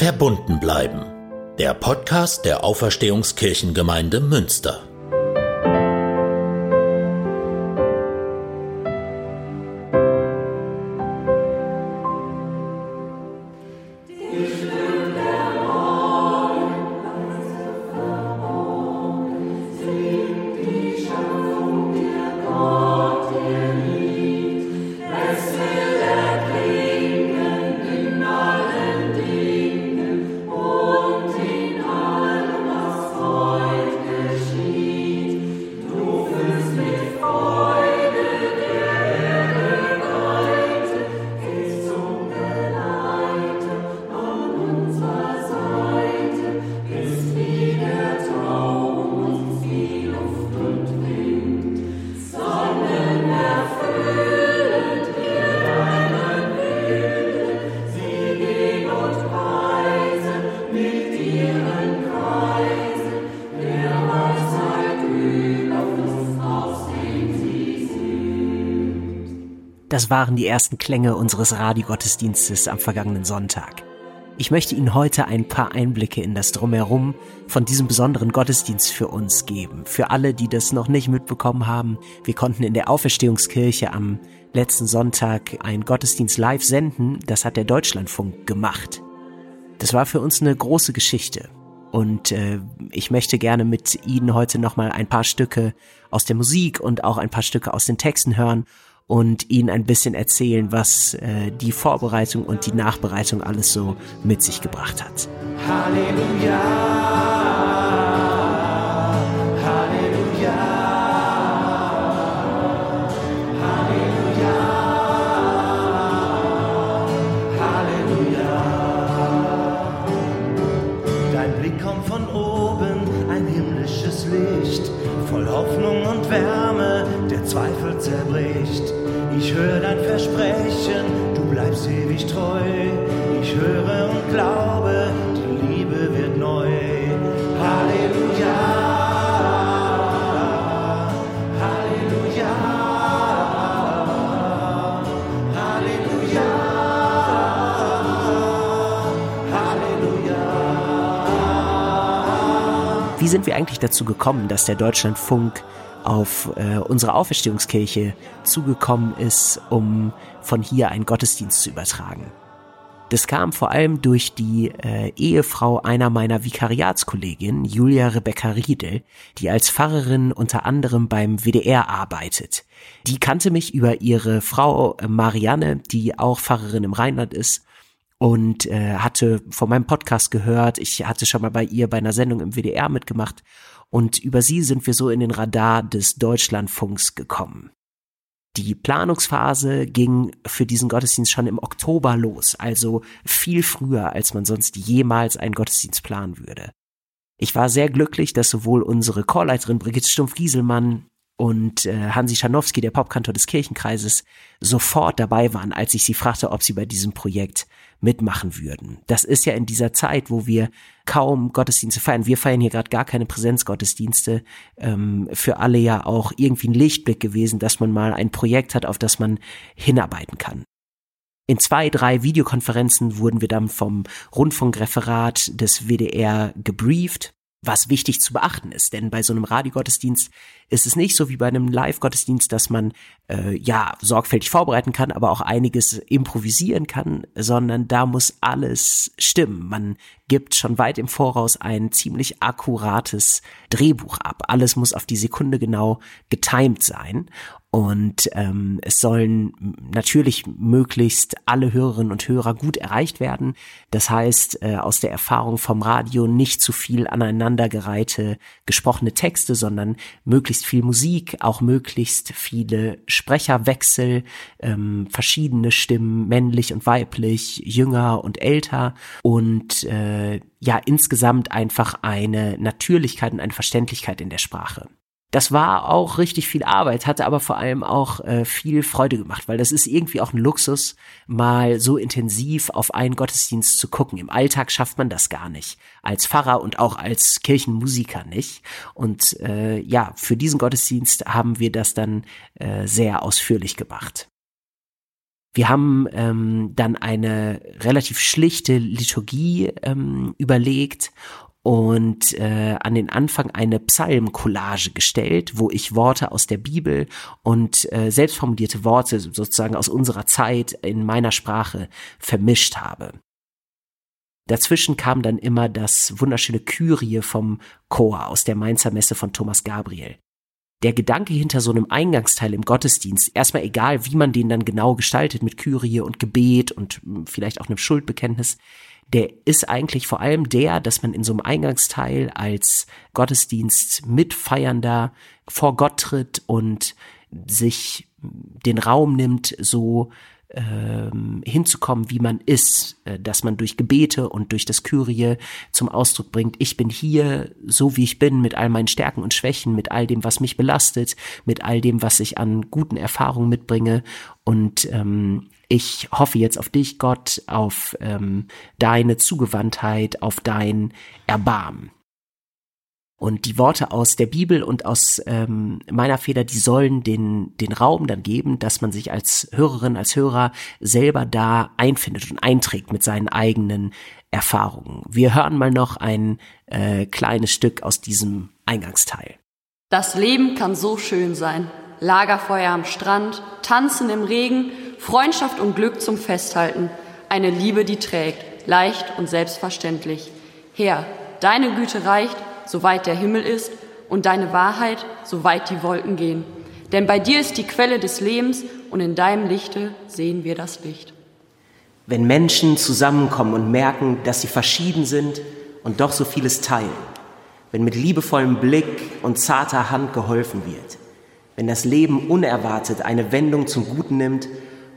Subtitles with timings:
[0.00, 1.02] Verbunden bleiben.
[1.58, 4.89] Der Podcast der Auferstehungskirchengemeinde Münster.
[70.00, 73.82] Das waren die ersten Klänge unseres Radiogottesdienstes am vergangenen Sonntag.
[74.38, 77.14] Ich möchte Ihnen heute ein paar Einblicke in das Drumherum
[77.48, 79.82] von diesem besonderen Gottesdienst für uns geben.
[79.84, 84.18] Für alle, die das noch nicht mitbekommen haben, wir konnten in der Auferstehungskirche am
[84.54, 87.18] letzten Sonntag einen Gottesdienst live senden.
[87.26, 89.02] Das hat der Deutschlandfunk gemacht.
[89.80, 91.50] Das war für uns eine große Geschichte.
[91.92, 95.74] Und äh, ich möchte gerne mit Ihnen heute nochmal ein paar Stücke
[96.10, 98.64] aus der Musik und auch ein paar Stücke aus den Texten hören
[99.10, 104.40] und ihnen ein bisschen erzählen, was äh, die Vorbereitung und die Nachbereitung alles so mit
[104.40, 105.28] sich gebracht hat.
[105.66, 106.60] Halleluja.
[109.66, 110.54] Halleluja.
[113.60, 114.54] Halleluja.
[117.58, 118.52] Halleluja.
[121.32, 124.88] Dein Blick kommt von oben, ein himmlisches Licht,
[125.28, 128.99] voll Hoffnung und Wärme, der Zweifel zerbricht.
[129.38, 131.04] Ich höre dein Versprechen,
[131.34, 132.60] du bleibst ewig treu.
[133.40, 136.68] Ich höre und glaube, die Liebe wird neu.
[137.60, 138.56] Halleluja.
[141.60, 142.52] Halleluja.
[145.54, 146.48] Halleluja.
[149.52, 150.40] Halleluja.
[153.18, 155.62] Wie sind wir eigentlich dazu gekommen, dass der Deutschlandfunk
[156.04, 162.30] auf äh, unsere Auferstehungskirche zugekommen ist, um von hier einen Gottesdienst zu übertragen.
[163.10, 169.02] Das kam vor allem durch die äh, Ehefrau einer meiner Vikariatskolleginnen, Julia Rebecca Riedel,
[169.38, 172.64] die als Pfarrerin unter anderem beim WDR arbeitet.
[173.08, 177.64] Die kannte mich über ihre Frau äh, Marianne, die auch Pfarrerin im Rheinland ist
[178.20, 180.78] und äh, hatte von meinem Podcast gehört.
[180.78, 183.42] Ich hatte schon mal bei ihr bei einer Sendung im WDR mitgemacht
[183.88, 187.70] und über sie sind wir so in den Radar des Deutschlandfunks gekommen.
[188.56, 194.44] Die Planungsphase ging für diesen Gottesdienst schon im Oktober los, also viel früher, als man
[194.44, 196.72] sonst jemals einen Gottesdienst planen würde.
[197.38, 201.06] Ich war sehr glücklich, dass sowohl unsere Chorleiterin Brigitte Stumpf-Gieselmann
[201.40, 204.24] und äh, Hansi Schanowski, der Popkantor des Kirchenkreises,
[204.60, 207.66] sofort dabei waren, als ich sie fragte, ob sie bei diesem Projekt
[208.02, 208.98] mitmachen würden.
[209.06, 210.68] Das ist ja in dieser Zeit, wo wir
[211.06, 212.26] kaum Gottesdienste feiern.
[212.26, 214.44] Wir feiern hier gerade gar keine Präsenzgottesdienste.
[214.76, 218.84] Ähm, für alle ja auch irgendwie ein Lichtblick gewesen, dass man mal ein Projekt hat,
[218.84, 219.38] auf das man
[219.74, 220.64] hinarbeiten kann.
[221.46, 224.04] In zwei, drei Videokonferenzen wurden wir dann vom
[224.36, 227.32] Rundfunkreferat des WDR gebrieft
[227.62, 228.92] was wichtig zu beachten ist.
[228.92, 230.30] Denn bei so einem Radiogottesdienst
[230.70, 232.92] ist es nicht so wie bei einem Live-Gottesdienst, dass man
[233.28, 239.68] äh, ja sorgfältig vorbereiten kann, aber auch einiges improvisieren kann, sondern da muss alles stimmen.
[239.68, 239.96] Man
[240.28, 244.44] gibt schon weit im Voraus ein ziemlich akkurates Drehbuch ab.
[244.48, 246.00] Alles muss auf die Sekunde genau
[246.30, 247.30] getimed sein.
[247.72, 249.52] Und ähm, es sollen
[249.94, 253.54] natürlich möglichst alle Hörerinnen und Hörer gut erreicht werden.
[253.92, 259.96] Das heißt, äh, aus der Erfahrung vom Radio nicht zu viel aneinandergereihte gesprochene Texte, sondern
[260.24, 264.24] möglichst viel Musik, auch möglichst viele Sprecherwechsel,
[264.58, 272.58] ähm, verschiedene Stimmen, männlich und weiblich, jünger und älter und äh, ja insgesamt einfach eine
[272.58, 274.88] Natürlichkeit und eine Verständlichkeit in der Sprache.
[275.30, 279.46] Das war auch richtig viel Arbeit, hatte aber vor allem auch äh, viel Freude gemacht,
[279.46, 280.96] weil das ist irgendwie auch ein Luxus,
[281.28, 284.18] mal so intensiv auf einen Gottesdienst zu gucken.
[284.18, 288.62] Im Alltag schafft man das gar nicht, als Pfarrer und auch als Kirchenmusiker nicht.
[288.94, 292.24] Und äh, ja, für diesen Gottesdienst haben wir das dann
[292.54, 294.30] äh, sehr ausführlich gemacht.
[295.52, 301.10] Wir haben ähm, dann eine relativ schlichte Liturgie ähm, überlegt
[301.62, 307.06] und äh, an den Anfang eine Psalmcollage gestellt, wo ich Worte aus der Bibel
[307.42, 313.12] und äh, selbstformulierte Worte sozusagen aus unserer Zeit in meiner Sprache vermischt habe.
[314.46, 319.62] Dazwischen kam dann immer das wunderschöne Kyrie vom Chor aus der Mainzer Messe von Thomas
[319.62, 320.18] Gabriel
[320.82, 324.94] der Gedanke hinter so einem Eingangsteil im Gottesdienst, erstmal egal, wie man den dann genau
[324.94, 328.56] gestaltet mit Kyrie und Gebet und hm, vielleicht auch einem Schuldbekenntnis,
[329.12, 335.12] der ist eigentlich vor allem der, dass man in so einem Eingangsteil als Gottesdienst mitfeiernder
[335.48, 336.94] vor Gott tritt und
[337.46, 340.10] sich den Raum nimmt, so
[340.52, 345.36] ähm, hinzukommen, wie man ist, äh, dass man durch Gebete und durch das Kyrie
[345.70, 349.32] zum Ausdruck bringt, ich bin hier so wie ich bin, mit all meinen Stärken und
[349.32, 351.14] Schwächen, mit all dem, was mich belastet,
[351.44, 354.02] mit all dem, was ich an guten Erfahrungen mitbringe
[354.44, 360.92] und ähm, ich hoffe jetzt auf dich, Gott, auf ähm, deine Zugewandtheit, auf dein
[361.28, 361.92] Erbarmen.
[363.16, 367.72] Und die Worte aus der Bibel und aus ähm, meiner Feder, die sollen den, den
[367.72, 370.50] Raum dann geben, dass man sich als Hörerin, als Hörer
[370.80, 373.92] selber da einfindet und einträgt mit seinen eigenen
[374.32, 375.02] Erfahrungen.
[375.08, 379.36] Wir hören mal noch ein äh, kleines Stück aus diesem Eingangsteil.
[379.88, 381.70] Das Leben kann so schön sein.
[382.00, 386.90] Lagerfeuer am Strand, Tanzen im Regen, Freundschaft und Glück zum Festhalten.
[387.28, 390.30] Eine Liebe, die trägt, leicht und selbstverständlich.
[390.74, 391.06] Herr,
[391.40, 392.36] deine Güte reicht,
[392.66, 393.70] soweit der Himmel ist,
[394.08, 396.44] und deine Wahrheit, soweit die Wolken gehen.
[396.92, 400.84] Denn bei dir ist die Quelle des Lebens und in deinem Lichte sehen wir das
[400.84, 401.12] Licht.
[402.06, 405.40] Wenn Menschen zusammenkommen und merken, dass sie verschieden sind
[405.84, 406.90] und doch so vieles teilen,
[407.70, 410.98] wenn mit liebevollem Blick und zarter Hand geholfen wird,
[411.60, 414.48] wenn das Leben unerwartet eine Wendung zum Guten nimmt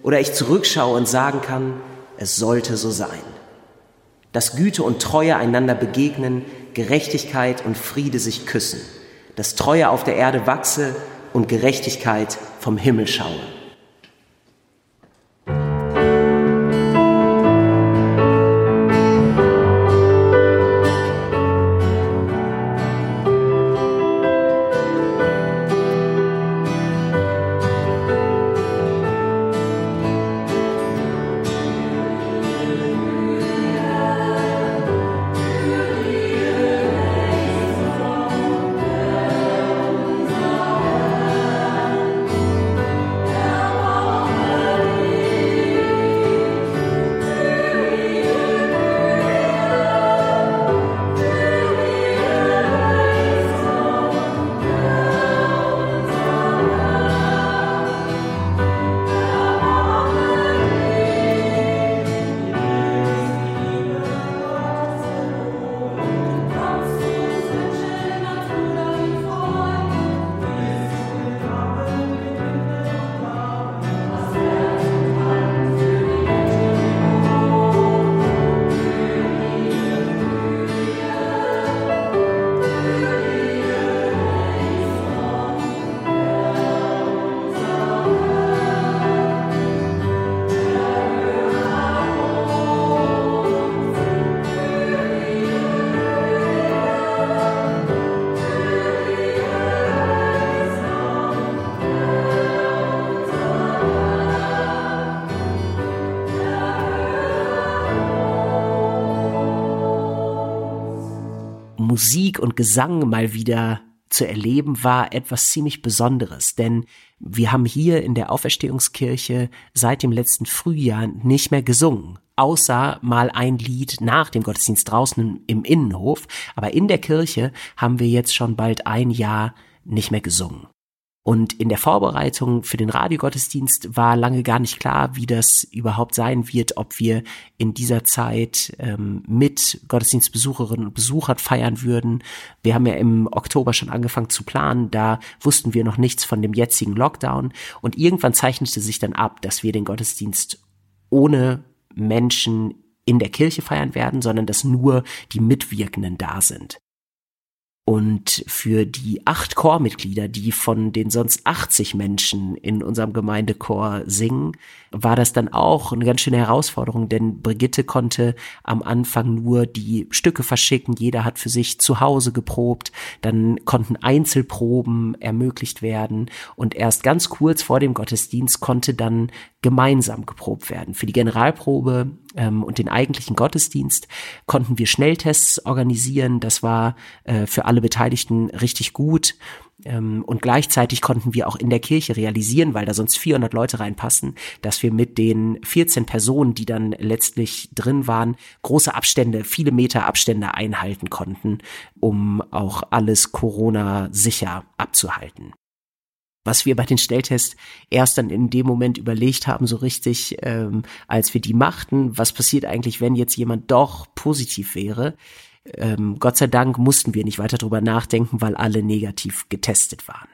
[0.01, 1.73] oder ich zurückschaue und sagen kann,
[2.15, 3.19] es sollte so sein.
[4.31, 8.79] Dass Güte und Treue einander begegnen, Gerechtigkeit und Friede sich küssen,
[9.35, 10.95] dass Treue auf der Erde wachse
[11.33, 13.41] und Gerechtigkeit vom Himmel schaue.
[111.93, 116.85] Musik und Gesang mal wieder zu erleben, war etwas ziemlich Besonderes, denn
[117.19, 122.17] wir haben hier in der Auferstehungskirche seit dem letzten Frühjahr nicht mehr gesungen.
[122.35, 127.99] Außer mal ein Lied nach dem Gottesdienst draußen im Innenhof, aber in der Kirche haben
[127.99, 129.53] wir jetzt schon bald ein Jahr
[129.85, 130.65] nicht mehr gesungen.
[131.25, 136.15] Und in der Vorbereitung für den Radiogottesdienst war lange gar nicht klar, wie das überhaupt
[136.15, 137.23] sein wird, ob wir
[137.57, 142.23] in dieser Zeit ähm, mit Gottesdienstbesucherinnen und Besuchern feiern würden.
[142.61, 146.41] Wir haben ja im Oktober schon angefangen zu planen, da wussten wir noch nichts von
[146.41, 147.53] dem jetzigen Lockdown.
[147.81, 150.61] Und irgendwann zeichnete sich dann ab, dass wir den Gottesdienst
[151.09, 151.63] ohne
[151.95, 156.79] Menschen in der Kirche feiern werden, sondern dass nur die Mitwirkenden da sind.
[157.85, 164.53] Und für die acht Chormitglieder, die von den sonst 80 Menschen in unserem Gemeindechor singen,
[164.91, 170.07] war das dann auch eine ganz schöne Herausforderung, denn Brigitte konnte am Anfang nur die
[170.11, 170.95] Stücke verschicken.
[170.97, 172.93] Jeder hat für sich zu Hause geprobt.
[173.19, 176.31] Dann konnten Einzelproben ermöglicht werden.
[176.55, 179.29] Und erst ganz kurz vor dem Gottesdienst konnte dann
[179.61, 180.93] gemeinsam geprobt werden.
[180.93, 184.07] Für die Generalprobe ähm, und den eigentlichen Gottesdienst
[184.45, 186.39] konnten wir Schnelltests organisieren.
[186.39, 189.35] Das war äh, für alle Beteiligten richtig gut.
[189.85, 193.79] Ähm, und gleichzeitig konnten wir auch in der Kirche realisieren, weil da sonst 400 Leute
[193.79, 199.71] reinpassen, dass wir mit den 14 Personen, die dann letztlich drin waren, große Abstände, viele
[199.71, 201.59] Meter Abstände einhalten konnten,
[201.99, 205.53] um auch alles Corona sicher abzuhalten
[206.43, 207.55] was wir bei den Stelltests
[207.89, 212.33] erst dann in dem Moment überlegt haben, so richtig, ähm, als wir die machten, was
[212.33, 215.15] passiert eigentlich, wenn jetzt jemand doch positiv wäre.
[215.77, 220.27] Ähm, Gott sei Dank mussten wir nicht weiter drüber nachdenken, weil alle negativ getestet waren.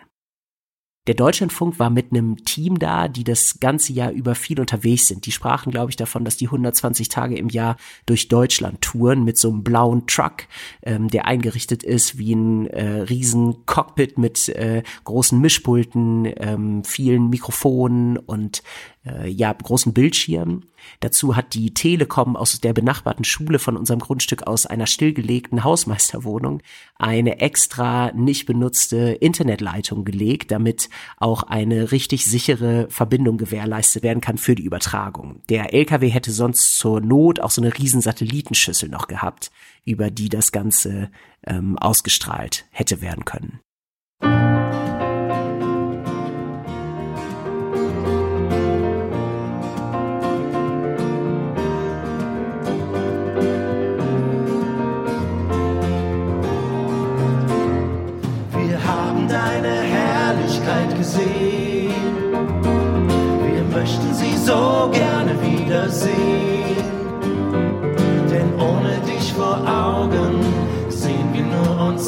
[1.09, 5.25] Der Deutschlandfunk war mit einem Team da, die das ganze Jahr über viel unterwegs sind.
[5.25, 9.35] Die sprachen, glaube ich, davon, dass die 120 Tage im Jahr durch Deutschland touren mit
[9.35, 10.43] so einem blauen Truck,
[10.83, 17.31] ähm, der eingerichtet ist wie ein äh, riesen Cockpit mit äh, großen Mischpulten, ähm, vielen
[17.31, 18.61] Mikrofonen und
[19.05, 20.65] äh, ja, großen Bildschirmen.
[20.99, 26.61] Dazu hat die Telekom aus der benachbarten Schule von unserem Grundstück aus einer stillgelegten Hausmeisterwohnung
[26.97, 34.37] eine extra nicht benutzte Internetleitung gelegt, damit auch eine richtig sichere Verbindung gewährleistet werden kann
[34.37, 35.41] für die Übertragung.
[35.49, 39.51] Der LKW hätte sonst zur Not auch so eine riesen Satellitenschüssel noch gehabt,
[39.85, 41.09] über die das Ganze
[41.45, 43.59] ähm, ausgestrahlt hätte werden können.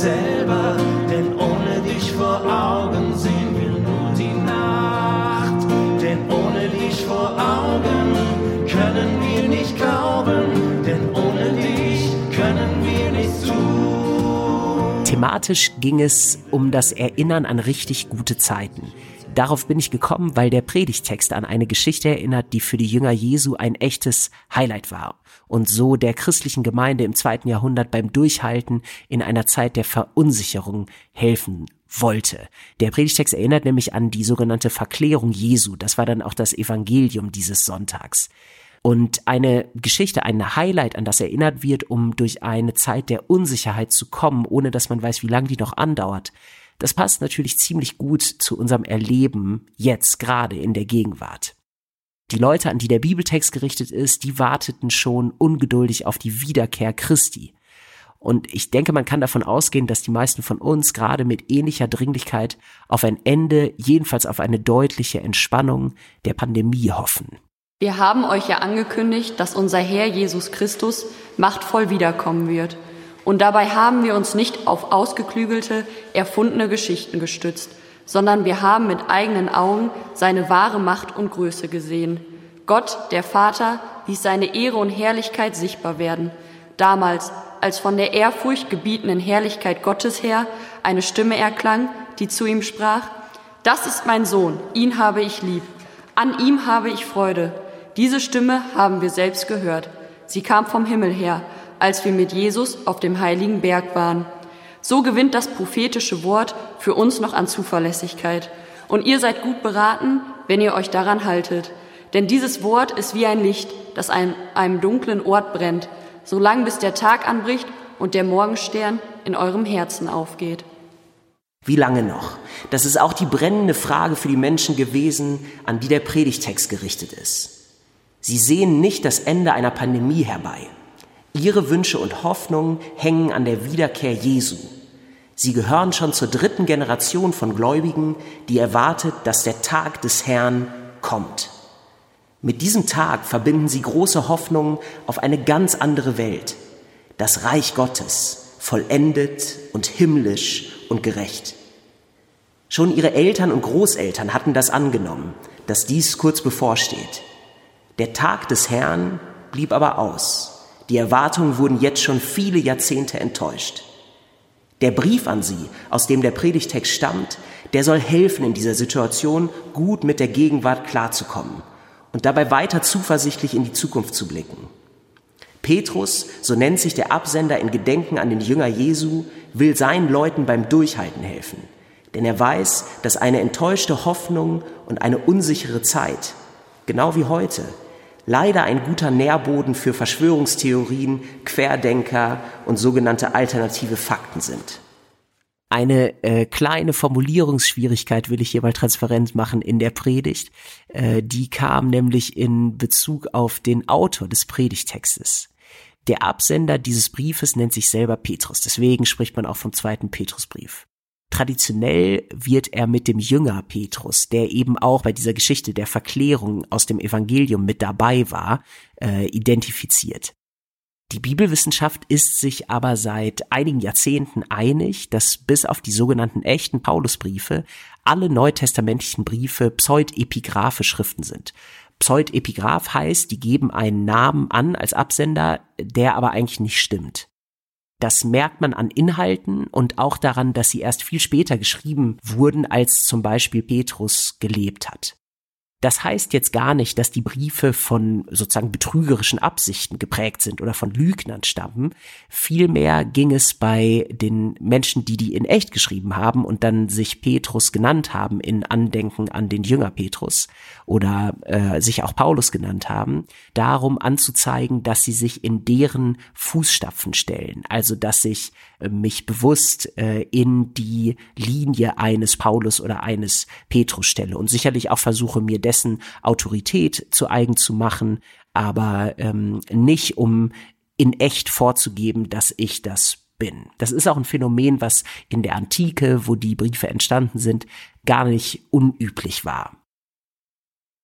[0.01, 0.77] Selber.
[1.09, 5.69] Denn ohne dich vor Augen sehen wir nur die Nacht.
[6.01, 8.15] Denn ohne dich vor Augen
[8.67, 10.83] können wir nicht glauben.
[10.85, 12.01] Denn ohne dich
[12.35, 15.03] können wir nichts tun.
[15.05, 18.91] Thematisch ging es um das Erinnern an richtig gute Zeiten.
[19.35, 23.11] Darauf bin ich gekommen, weil der Predigtext an eine Geschichte erinnert, die für die Jünger
[23.11, 25.20] Jesu ein echtes Highlight war
[25.51, 30.87] und so der christlichen Gemeinde im zweiten Jahrhundert beim Durchhalten in einer Zeit der Verunsicherung
[31.11, 32.47] helfen wollte.
[32.79, 35.75] Der Predigtext erinnert nämlich an die sogenannte Verklärung Jesu.
[35.75, 38.29] Das war dann auch das Evangelium dieses Sonntags.
[38.81, 43.91] Und eine Geschichte, ein Highlight, an das erinnert wird, um durch eine Zeit der Unsicherheit
[43.91, 46.31] zu kommen, ohne dass man weiß, wie lange die noch andauert.
[46.79, 51.55] Das passt natürlich ziemlich gut zu unserem Erleben jetzt gerade in der Gegenwart.
[52.31, 56.93] Die Leute, an die der Bibeltext gerichtet ist, die warteten schon ungeduldig auf die Wiederkehr
[56.93, 57.53] Christi.
[58.19, 61.87] Und ich denke, man kann davon ausgehen, dass die meisten von uns gerade mit ähnlicher
[61.87, 62.57] Dringlichkeit
[62.87, 65.95] auf ein Ende, jedenfalls auf eine deutliche Entspannung
[66.25, 67.39] der Pandemie hoffen.
[67.79, 71.05] Wir haben euch ja angekündigt, dass unser Herr Jesus Christus
[71.37, 72.77] machtvoll wiederkommen wird–
[73.23, 77.71] und dabei haben wir uns nicht auf ausgeklügelte, erfundene Geschichten gestützt,
[78.05, 82.19] sondern wir haben mit eigenen Augen seine wahre Macht und Größe gesehen.
[82.65, 86.31] Gott, der Vater, ließ seine Ehre und Herrlichkeit sichtbar werden.
[86.77, 87.31] Damals,
[87.61, 90.47] als von der Ehrfurcht gebietenden Herrlichkeit Gottes her
[90.83, 91.89] eine Stimme erklang,
[92.19, 93.03] die zu ihm sprach,
[93.63, 95.63] Das ist mein Sohn, ihn habe ich lieb,
[96.15, 97.53] an ihm habe ich Freude.
[97.97, 99.89] Diese Stimme haben wir selbst gehört.
[100.25, 101.41] Sie kam vom Himmel her,
[101.79, 104.25] als wir mit Jesus auf dem heiligen Berg waren.
[104.81, 108.49] So gewinnt das prophetische Wort für uns noch an Zuverlässigkeit.
[108.87, 111.71] Und ihr seid gut beraten, wenn ihr euch daran haltet.
[112.13, 115.87] Denn dieses Wort ist wie ein Licht, das an einem dunklen Ort brennt,
[116.23, 117.67] solange bis der Tag anbricht
[117.99, 120.65] und der Morgenstern in eurem Herzen aufgeht.
[121.63, 122.37] Wie lange noch?
[122.71, 127.13] Das ist auch die brennende Frage für die Menschen gewesen, an die der Predigtext gerichtet
[127.13, 127.59] ist.
[128.19, 130.67] Sie sehen nicht das Ende einer Pandemie herbei.
[131.33, 134.57] Ihre Wünsche und Hoffnungen hängen an der Wiederkehr Jesu.
[135.43, 138.15] Sie gehören schon zur dritten Generation von Gläubigen,
[138.47, 140.71] die erwartet, dass der Tag des Herrn
[141.01, 141.49] kommt.
[142.43, 146.55] Mit diesem Tag verbinden sie große Hoffnungen auf eine ganz andere Welt,
[147.17, 151.55] das Reich Gottes, vollendet und himmlisch und gerecht.
[152.69, 155.33] Schon ihre Eltern und Großeltern hatten das angenommen,
[155.65, 157.23] dass dies kurz bevorsteht.
[157.97, 159.19] Der Tag des Herrn
[159.51, 160.67] blieb aber aus.
[160.89, 163.81] Die Erwartungen wurden jetzt schon viele Jahrzehnte enttäuscht.
[164.81, 167.37] Der Brief an sie, aus dem der Predigtext stammt,
[167.73, 171.61] der soll helfen, in dieser Situation gut mit der Gegenwart klarzukommen
[172.11, 174.67] und dabei weiter zuversichtlich in die Zukunft zu blicken.
[175.61, 180.45] Petrus, so nennt sich der Absender in Gedenken an den Jünger Jesu, will seinen Leuten
[180.45, 181.59] beim Durchhalten helfen.
[182.15, 186.33] Denn er weiß, dass eine enttäuschte Hoffnung und eine unsichere Zeit,
[186.87, 187.63] genau wie heute,
[188.25, 194.79] leider ein guter Nährboden für Verschwörungstheorien, Querdenker und sogenannte alternative Fakten sind.
[195.69, 200.51] Eine äh, kleine Formulierungsschwierigkeit will ich hier mal transparent machen in der Predigt.
[200.89, 205.47] Äh, die kam nämlich in Bezug auf den Autor des Predigtextes.
[206.07, 208.59] Der Absender dieses Briefes nennt sich selber Petrus.
[208.59, 210.87] Deswegen spricht man auch vom zweiten Petrusbrief.
[211.41, 216.67] Traditionell wird er mit dem Jünger Petrus, der eben auch bei dieser Geschichte der Verklärung
[216.69, 218.63] aus dem Evangelium mit dabei war,
[219.01, 220.35] äh, identifiziert.
[221.11, 226.83] Die Bibelwissenschaft ist sich aber seit einigen Jahrzehnten einig, dass bis auf die sogenannten echten
[226.83, 227.63] Paulusbriefe
[228.03, 231.55] alle neutestamentlichen Briefe pseudepigraphe Schriften sind.
[231.97, 237.30] Pseudepigraph heißt, die geben einen Namen an als Absender, der aber eigentlich nicht stimmt.
[238.01, 242.65] Das merkt man an Inhalten und auch daran, dass sie erst viel später geschrieben wurden,
[242.65, 245.17] als zum Beispiel Petrus gelebt hat.
[245.81, 250.75] Das heißt jetzt gar nicht, dass die Briefe von sozusagen betrügerischen Absichten geprägt sind oder
[250.75, 251.95] von Lügnern stammen.
[252.29, 257.21] Vielmehr ging es bei den Menschen, die die in echt geschrieben haben und dann sich
[257.21, 260.47] Petrus genannt haben in Andenken an den Jünger Petrus
[260.85, 267.15] oder äh, sich auch Paulus genannt haben, darum anzuzeigen, dass sie sich in deren Fußstapfen
[267.15, 267.63] stellen.
[267.69, 268.53] Also dass ich äh,
[268.89, 274.99] mich bewusst äh, in die Linie eines Paulus oder eines Petrus stelle und sicherlich auch
[274.99, 278.19] versuche mir dessen Autorität zu eigen zu machen,
[278.53, 280.51] aber ähm, nicht um
[280.97, 283.65] in echt vorzugeben, dass ich das bin.
[283.79, 287.65] Das ist auch ein Phänomen, was in der Antike, wo die Briefe entstanden sind,
[288.05, 289.80] gar nicht unüblich war.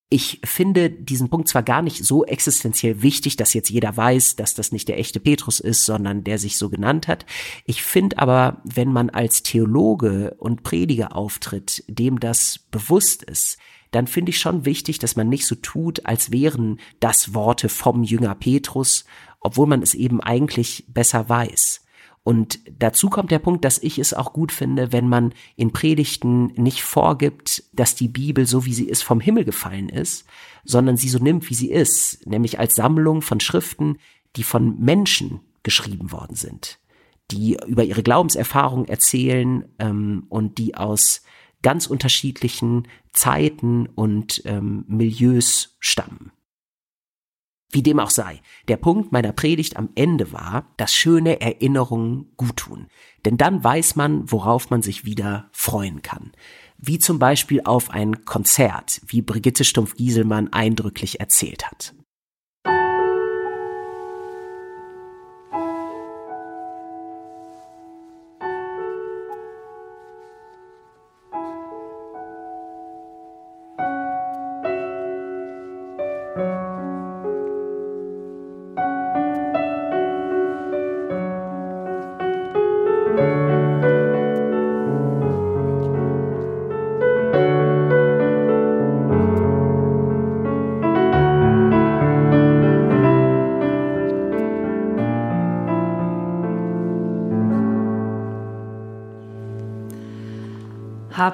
[0.09, 4.53] Ich finde diesen Punkt zwar gar nicht so existenziell wichtig, dass jetzt jeder weiß, dass
[4.53, 7.25] das nicht der echte Petrus ist, sondern der sich so genannt hat.
[7.65, 13.57] Ich finde aber, wenn man als Theologe und Prediger auftritt, dem das bewusst ist,
[13.91, 18.03] dann finde ich schon wichtig, dass man nicht so tut, als wären das Worte vom
[18.03, 19.03] Jünger Petrus,
[19.41, 21.81] obwohl man es eben eigentlich besser weiß.
[22.27, 26.47] Und dazu kommt der Punkt, dass ich es auch gut finde, wenn man in Predigten
[26.61, 30.25] nicht vorgibt, dass die Bibel so wie sie ist vom Himmel gefallen ist,
[30.65, 33.97] sondern sie so nimmt, wie sie ist, nämlich als Sammlung von Schriften,
[34.35, 36.79] die von Menschen geschrieben worden sind,
[37.31, 41.21] die über ihre Glaubenserfahrung erzählen ähm, und die aus
[41.61, 46.33] ganz unterschiedlichen Zeiten und ähm, Milieus stammen.
[47.77, 52.87] Wie dem auch sei, der Punkt meiner Predigt am Ende war, dass schöne Erinnerungen guttun.
[53.23, 56.31] Denn dann weiß man, worauf man sich wieder freuen kann.
[56.79, 61.93] Wie zum Beispiel auf ein Konzert, wie Brigitte Stumpf-Gieselmann eindrücklich erzählt hat.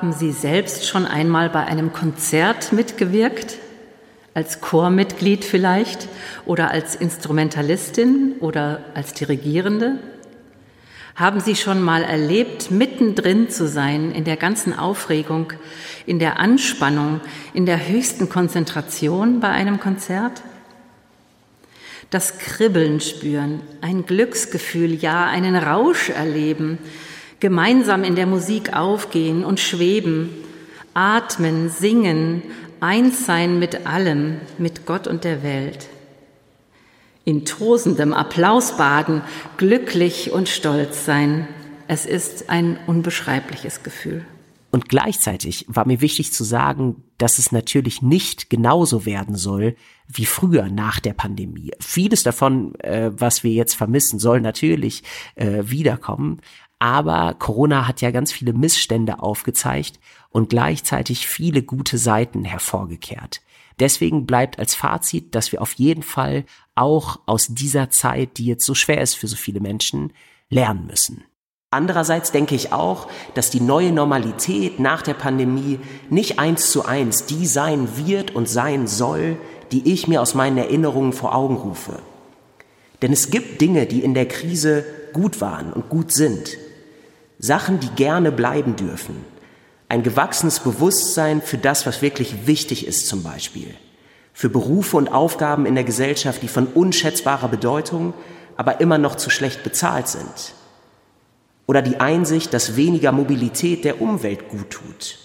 [0.03, 3.55] Haben Sie selbst schon einmal bei einem Konzert mitgewirkt?
[4.33, 6.09] Als Chormitglied vielleicht
[6.45, 9.99] oder als Instrumentalistin oder als Dirigierende?
[11.15, 15.53] Haben Sie schon mal erlebt, mittendrin zu sein in der ganzen Aufregung,
[16.05, 17.21] in der Anspannung,
[17.53, 20.41] in der höchsten Konzentration bei einem Konzert?
[22.09, 26.77] Das Kribbeln spüren, ein Glücksgefühl, ja einen Rausch erleben,
[27.43, 30.29] gemeinsam in der Musik aufgehen und schweben,
[30.93, 32.41] atmen, singen,
[32.79, 35.89] eins sein mit allem, mit Gott und der Welt.
[37.25, 39.23] In tosendem Applaus baden,
[39.57, 41.45] glücklich und stolz sein.
[41.89, 44.25] Es ist ein unbeschreibliches Gefühl.
[44.71, 49.75] Und gleichzeitig war mir wichtig zu sagen, dass es natürlich nicht genauso werden soll
[50.07, 51.71] wie früher nach der Pandemie.
[51.79, 55.03] Vieles davon, äh, was wir jetzt vermissen, soll natürlich
[55.35, 56.41] äh, wiederkommen.
[56.83, 63.39] Aber Corona hat ja ganz viele Missstände aufgezeigt und gleichzeitig viele gute Seiten hervorgekehrt.
[63.79, 66.43] Deswegen bleibt als Fazit, dass wir auf jeden Fall
[66.75, 70.11] auch aus dieser Zeit, die jetzt so schwer ist für so viele Menschen,
[70.49, 71.23] lernen müssen.
[71.71, 77.25] Andererseits denke ich auch, dass die neue Normalität nach der Pandemie nicht eins zu eins
[77.25, 79.37] die sein wird und sein soll,
[79.71, 81.99] die ich mir aus meinen Erinnerungen vor Augen rufe.
[83.01, 86.57] Denn es gibt Dinge, die in der Krise gut waren und gut sind.
[87.43, 89.25] Sachen, die gerne bleiben dürfen.
[89.89, 93.75] Ein gewachsenes Bewusstsein für das, was wirklich wichtig ist zum Beispiel.
[94.31, 98.13] Für Berufe und Aufgaben in der Gesellschaft, die von unschätzbarer Bedeutung,
[98.55, 100.53] aber immer noch zu schlecht bezahlt sind
[101.67, 105.17] oder die Einsicht, dass weniger Mobilität der Umwelt gut tut.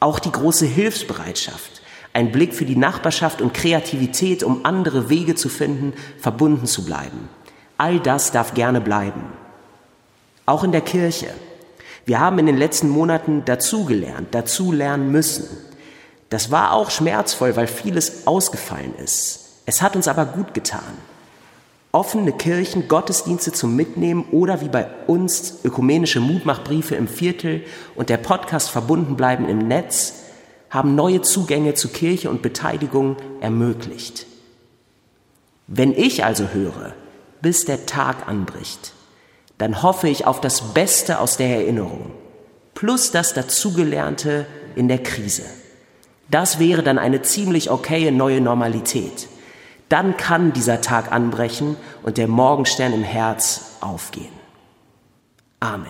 [0.00, 1.82] Auch die große Hilfsbereitschaft,
[2.14, 7.28] ein Blick für die Nachbarschaft und Kreativität, um andere Wege zu finden, verbunden zu bleiben.
[7.76, 9.22] All das darf gerne bleiben.
[10.46, 11.28] Auch in der Kirche.
[12.08, 15.44] Wir haben in den letzten Monaten dazugelernt, dazu lernen müssen.
[16.30, 19.60] Das war auch schmerzvoll, weil vieles ausgefallen ist.
[19.66, 20.96] Es hat uns aber gut getan
[21.92, 28.18] offene Kirchen, Gottesdienste zum Mitnehmen oder wie bei uns ökumenische Mutmachbriefe im Viertel und der
[28.18, 30.14] Podcast verbunden bleiben im Netz,
[30.70, 34.26] haben neue Zugänge zu Kirche und Beteiligung ermöglicht.
[35.66, 36.94] Wenn ich also höre,
[37.40, 38.92] bis der Tag anbricht,
[39.58, 42.10] dann hoffe ich auf das Beste aus der Erinnerung,
[42.74, 45.44] plus das Dazugelernte in der Krise.
[46.30, 49.28] Das wäre dann eine ziemlich okaye neue Normalität
[49.88, 54.32] dann kann dieser Tag anbrechen und der Morgenstern im Herz aufgehen.
[55.60, 55.86] Amen.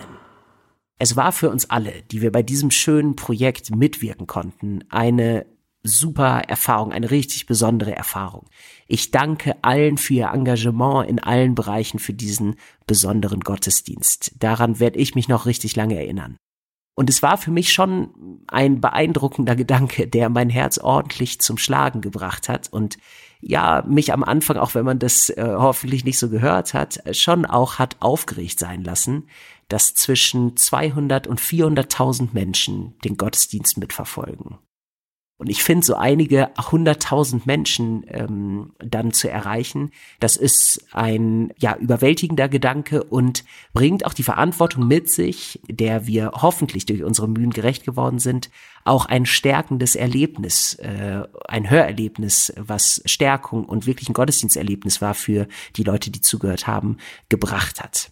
[0.97, 5.45] Es war für uns alle, die wir bei diesem schönen Projekt mitwirken konnten, eine
[5.83, 8.49] super Erfahrung, eine richtig besondere Erfahrung.
[8.87, 14.33] Ich danke allen für ihr Engagement in allen Bereichen für diesen besonderen Gottesdienst.
[14.39, 16.37] Daran werde ich mich noch richtig lange erinnern.
[16.95, 22.01] Und es war für mich schon ein beeindruckender Gedanke, der mein Herz ordentlich zum Schlagen
[22.01, 22.97] gebracht hat und
[23.39, 27.45] ja, mich am Anfang, auch wenn man das äh, hoffentlich nicht so gehört hat, schon
[27.45, 29.29] auch hat aufgeregt sein lassen,
[29.69, 34.57] dass zwischen 200 und 400.000 Menschen den Gottesdienst mitverfolgen.
[35.39, 41.77] Und ich finde, so einige hunderttausend Menschen ähm, dann zu erreichen, das ist ein ja
[41.77, 47.51] überwältigender Gedanke und bringt auch die Verantwortung mit sich, der wir hoffentlich durch unsere Mühen
[47.51, 48.49] gerecht geworden sind,
[48.83, 55.47] auch ein stärkendes Erlebnis, äh, ein Hörerlebnis, was Stärkung und wirklich ein Gottesdiensterlebnis war für
[55.77, 56.97] die Leute, die zugehört haben,
[57.29, 58.11] gebracht hat.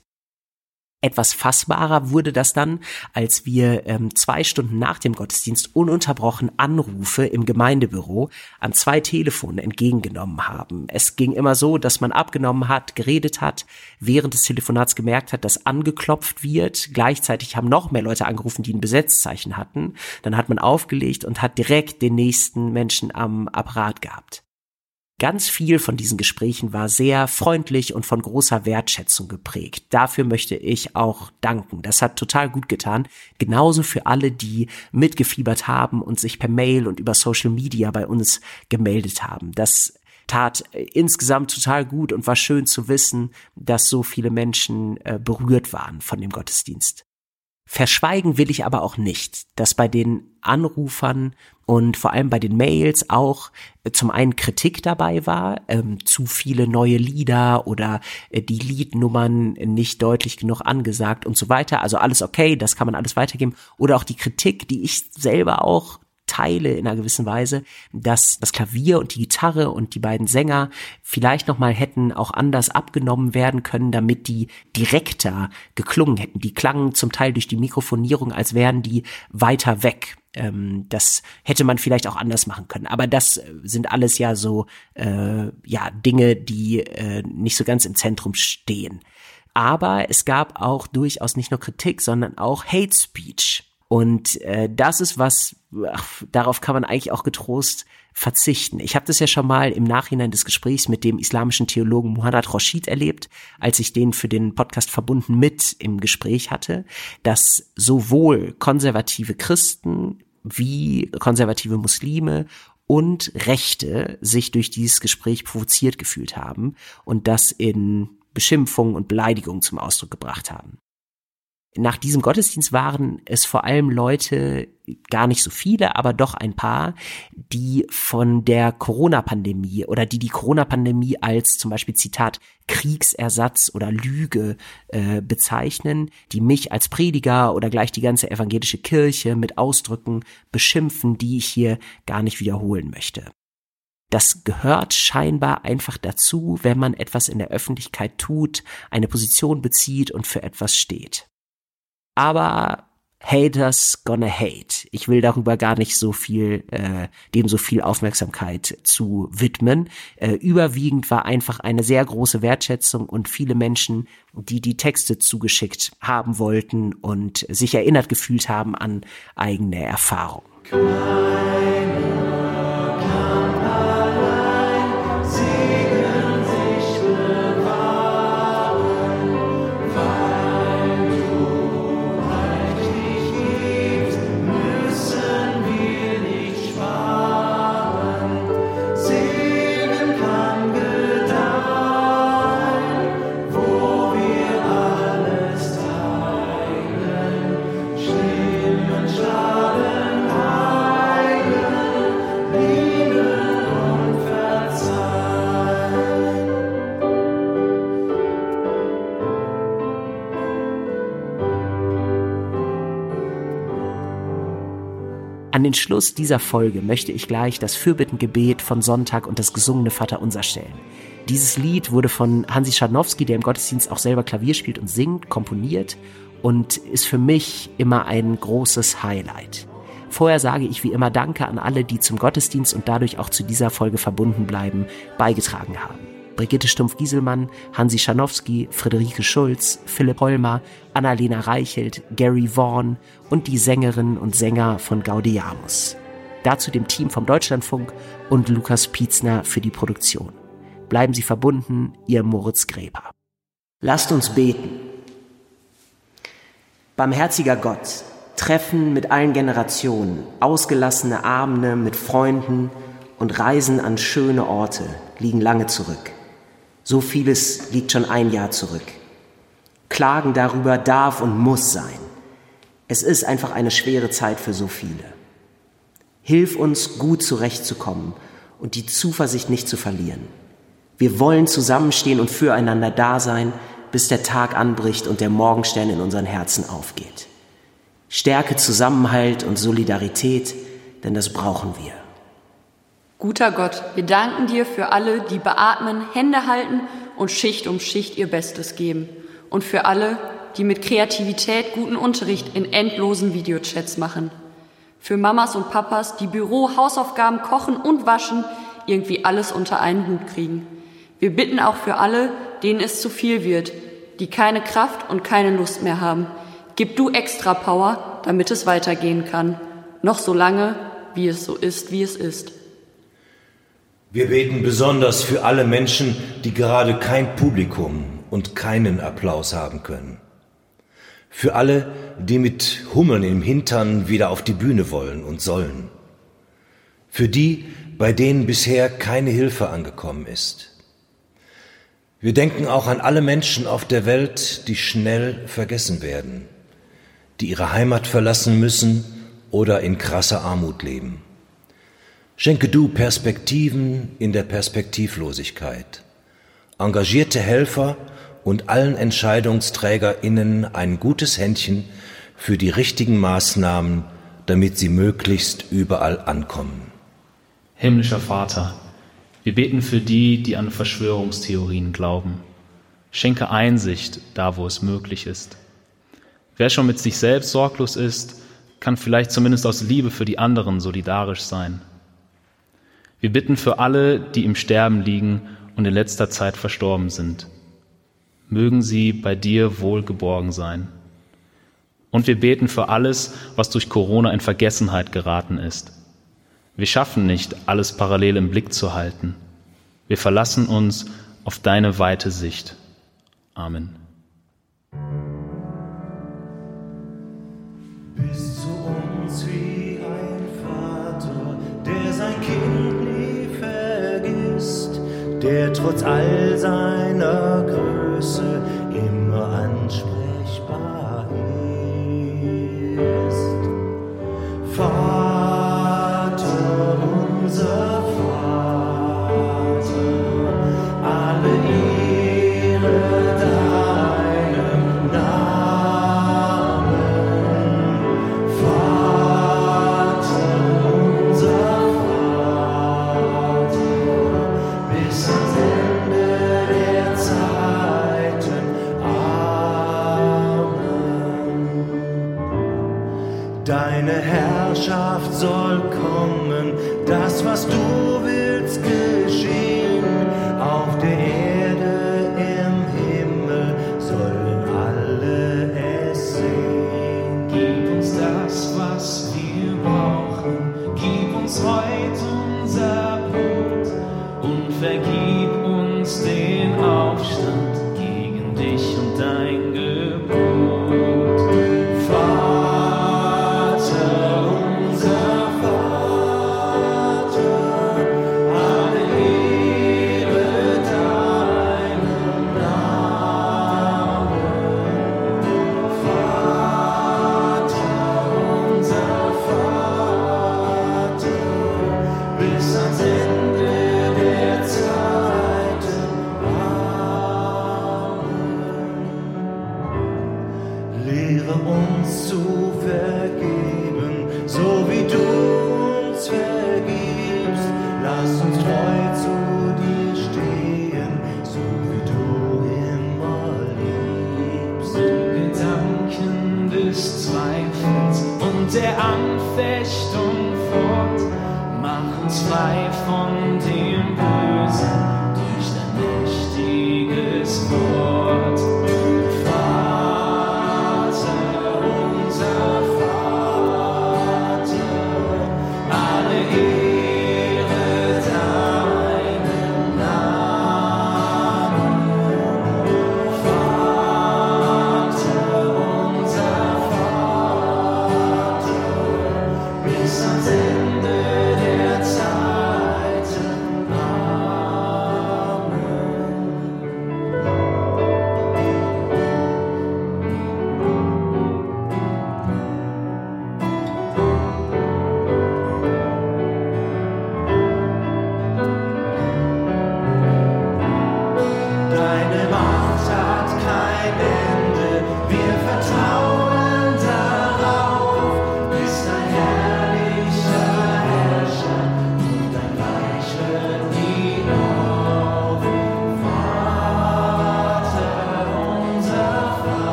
[1.07, 2.81] Etwas fassbarer wurde das dann,
[3.13, 9.59] als wir ähm, zwei Stunden nach dem Gottesdienst ununterbrochen Anrufe im Gemeindebüro an zwei Telefonen
[9.59, 10.87] entgegengenommen haben.
[10.89, 13.65] Es ging immer so, dass man abgenommen hat, geredet hat,
[14.01, 16.89] während des Telefonats gemerkt hat, dass angeklopft wird.
[16.93, 19.93] Gleichzeitig haben noch mehr Leute angerufen, die ein Besetzzeichen hatten.
[20.23, 24.43] Dann hat man aufgelegt und hat direkt den nächsten Menschen am Apparat gehabt.
[25.19, 29.85] Ganz viel von diesen Gesprächen war sehr freundlich und von großer Wertschätzung geprägt.
[29.89, 31.81] Dafür möchte ich auch danken.
[31.81, 33.07] Das hat total gut getan.
[33.39, 38.05] Genauso für alle, die mitgefiebert haben und sich per Mail und über Social Media bei
[38.05, 39.53] uns gemeldet haben.
[39.53, 45.19] Das tat insgesamt total gut und war schön zu wissen, dass so viele Menschen äh,
[45.19, 47.06] berührt waren von dem Gottesdienst.
[47.69, 52.55] Verschweigen will ich aber auch nicht, dass bei den Anrufern und vor allem bei den
[52.55, 53.51] Mails auch
[53.83, 57.99] äh, zum einen Kritik dabei war, ähm, zu viele neue Lieder oder
[58.29, 61.81] äh, die Liednummern nicht deutlich genug angesagt und so weiter.
[61.81, 63.53] Also alles okay, das kann man alles weitergeben.
[63.77, 68.51] Oder auch die Kritik, die ich selber auch teile in einer gewissen Weise, dass das
[68.51, 70.69] Klavier und die Gitarre und die beiden Sänger
[71.01, 76.39] vielleicht noch mal hätten auch anders abgenommen werden können, damit die direkter geklungen hätten.
[76.39, 80.17] Die klangen zum Teil durch die Mikrofonierung, als wären die weiter weg.
[80.33, 82.87] Ähm, das hätte man vielleicht auch anders machen können.
[82.87, 87.95] Aber das sind alles ja so äh, ja Dinge, die äh, nicht so ganz im
[87.95, 89.01] Zentrum stehen.
[89.53, 93.63] Aber es gab auch durchaus nicht nur Kritik, sondern auch Hate Speech.
[93.87, 95.55] Und äh, das ist was,
[95.85, 98.79] ach, darauf kann man eigentlich auch getrost verzichten.
[98.79, 102.53] Ich habe das ja schon mal im Nachhinein des Gesprächs mit dem islamischen Theologen Muhammad
[102.53, 106.85] Rashid erlebt, als ich den für den Podcast verbunden mit im Gespräch hatte,
[107.23, 112.45] dass sowohl konservative Christen wie konservative Muslime
[112.87, 119.61] und Rechte sich durch dieses Gespräch provoziert gefühlt haben und das in Beschimpfungen und Beleidigungen
[119.61, 120.79] zum Ausdruck gebracht haben
[121.77, 124.67] nach diesem Gottesdienst waren es vor allem Leute,
[125.09, 126.95] gar nicht so viele, aber doch ein paar,
[127.33, 134.57] die von der Corona-Pandemie oder die die Corona-Pandemie als zum Beispiel Zitat Kriegsersatz oder Lüge
[134.87, 141.17] äh, bezeichnen, die mich als Prediger oder gleich die ganze evangelische Kirche mit Ausdrücken beschimpfen,
[141.17, 143.25] die ich hier gar nicht wiederholen möchte.
[144.09, 150.11] Das gehört scheinbar einfach dazu, wenn man etwas in der Öffentlichkeit tut, eine Position bezieht
[150.11, 151.27] und für etwas steht.
[152.17, 152.85] Aber
[153.19, 154.87] Haters gonna hate.
[154.91, 159.89] Ich will darüber gar nicht so viel, äh, dem so viel Aufmerksamkeit zu widmen.
[160.15, 165.91] Äh, überwiegend war einfach eine sehr große Wertschätzung und viele Menschen, die die Texte zugeschickt
[166.01, 169.01] haben wollten und sich erinnert gefühlt haben an
[169.35, 170.47] eigene Erfahrungen.
[170.71, 172.26] An
[215.67, 220.41] den Schluss dieser Folge möchte ich gleich das Fürbittengebet von Sonntag und das gesungene Vaterunser
[220.41, 220.73] stellen.
[221.27, 225.27] Dieses Lied wurde von Hansi Scharnowski, der im Gottesdienst auch selber Klavier spielt und singt,
[225.27, 225.97] komponiert
[226.41, 229.67] und ist für mich immer ein großes Highlight.
[230.09, 233.43] Vorher sage ich wie immer Danke an alle, die zum Gottesdienst und dadurch auch zu
[233.43, 234.85] dieser Folge verbunden bleiben,
[235.17, 236.16] beigetragen haben.
[236.37, 240.61] Brigitte Stumpf-Gieselmann, Hansi Schanowski, Friederike Schulz, Philipp Holmer,
[240.93, 242.95] Annalena Reichelt, Gary Vaughan
[243.29, 245.97] und die Sängerinnen und Sänger von Gaudiamus.
[246.43, 247.91] Dazu dem Team vom Deutschlandfunk
[248.29, 250.31] und Lukas Pietzner für die Produktion.
[250.87, 253.11] Bleiben Sie verbunden, Ihr Moritz Gräber.
[253.81, 254.79] Lasst uns beten.
[256.95, 258.03] Barmherziger Gott,
[258.37, 262.69] Treffen mit allen Generationen, ausgelassene Abende mit Freunden
[263.19, 264.83] und Reisen an schöne Orte
[265.19, 266.11] liegen lange zurück.
[266.89, 268.85] So vieles liegt schon ein Jahr zurück.
[269.89, 271.99] Klagen darüber darf und muss sein.
[272.87, 275.03] Es ist einfach eine schwere Zeit für so viele.
[276.21, 278.13] Hilf uns, gut zurechtzukommen
[278.57, 280.29] und die Zuversicht nicht zu verlieren.
[280.97, 283.51] Wir wollen zusammenstehen und füreinander da sein,
[283.91, 287.27] bis der Tag anbricht und der Morgenstern in unseren Herzen aufgeht.
[288.07, 290.55] Stärke Zusammenhalt und Solidarität,
[291.03, 292.06] denn das brauchen wir.
[293.19, 296.81] Guter Gott, wir danken dir für alle, die beatmen, Hände halten
[297.15, 299.09] und Schicht um Schicht ihr Bestes geben.
[299.49, 300.17] Und für alle,
[300.55, 304.29] die mit Kreativität guten Unterricht in endlosen Videochats machen.
[304.99, 308.45] Für Mamas und Papas, die Büro, Hausaufgaben, Kochen und Waschen
[308.85, 310.67] irgendwie alles unter einen Hut kriegen.
[311.17, 312.29] Wir bitten auch für alle,
[312.61, 313.71] denen es zu viel wird,
[314.19, 316.27] die keine Kraft und keine Lust mehr haben.
[316.75, 319.59] Gib du extra Power, damit es weitergehen kann.
[320.03, 320.75] Noch so lange,
[321.15, 322.56] wie es so ist, wie es ist.
[324.17, 330.17] Wir beten besonders für alle Menschen, die gerade kein Publikum und keinen Applaus haben können.
[331.29, 335.89] Für alle, die mit Hummeln im Hintern wieder auf die Bühne wollen und sollen.
[337.09, 337.65] Für die,
[337.99, 340.75] bei denen bisher keine Hilfe angekommen ist.
[342.19, 346.45] Wir denken auch an alle Menschen auf der Welt, die schnell vergessen werden,
[347.39, 349.05] die ihre Heimat verlassen müssen
[349.51, 351.21] oder in krasser Armut leben.
[352.39, 356.03] Schenke du Perspektiven in der Perspektivlosigkeit,
[356.77, 357.97] engagierte Helfer
[358.43, 361.85] und allen EntscheidungsträgerInnen ein gutes Händchen
[362.35, 364.03] für die richtigen Maßnahmen,
[364.45, 366.91] damit sie möglichst überall ankommen.
[367.73, 368.75] Himmlischer Vater,
[369.43, 372.41] wir beten für die, die an Verschwörungstheorien glauben.
[373.09, 375.57] Schenke Einsicht da, wo es möglich ist.
[376.55, 378.43] Wer schon mit sich selbst sorglos ist,
[378.79, 381.81] kann vielleicht zumindest aus Liebe für die anderen solidarisch sein.
[383.19, 385.41] Wir bitten für alle, die im Sterben liegen
[385.75, 387.47] und in letzter Zeit verstorben sind.
[388.49, 390.87] Mögen sie bei dir wohlgeborgen sein.
[392.11, 395.91] Und wir beten für alles, was durch Corona in Vergessenheit geraten ist.
[396.75, 399.35] Wir schaffen nicht, alles parallel im Blick zu halten.
[400.07, 401.07] Wir verlassen uns
[401.43, 402.75] auf deine weite Sicht.
[403.55, 404.06] Amen.
[415.73, 418.56] Trotz all seiner Größe
[528.81, 531.21] der Anfechtung fort,
[531.81, 533.36] mach uns frei von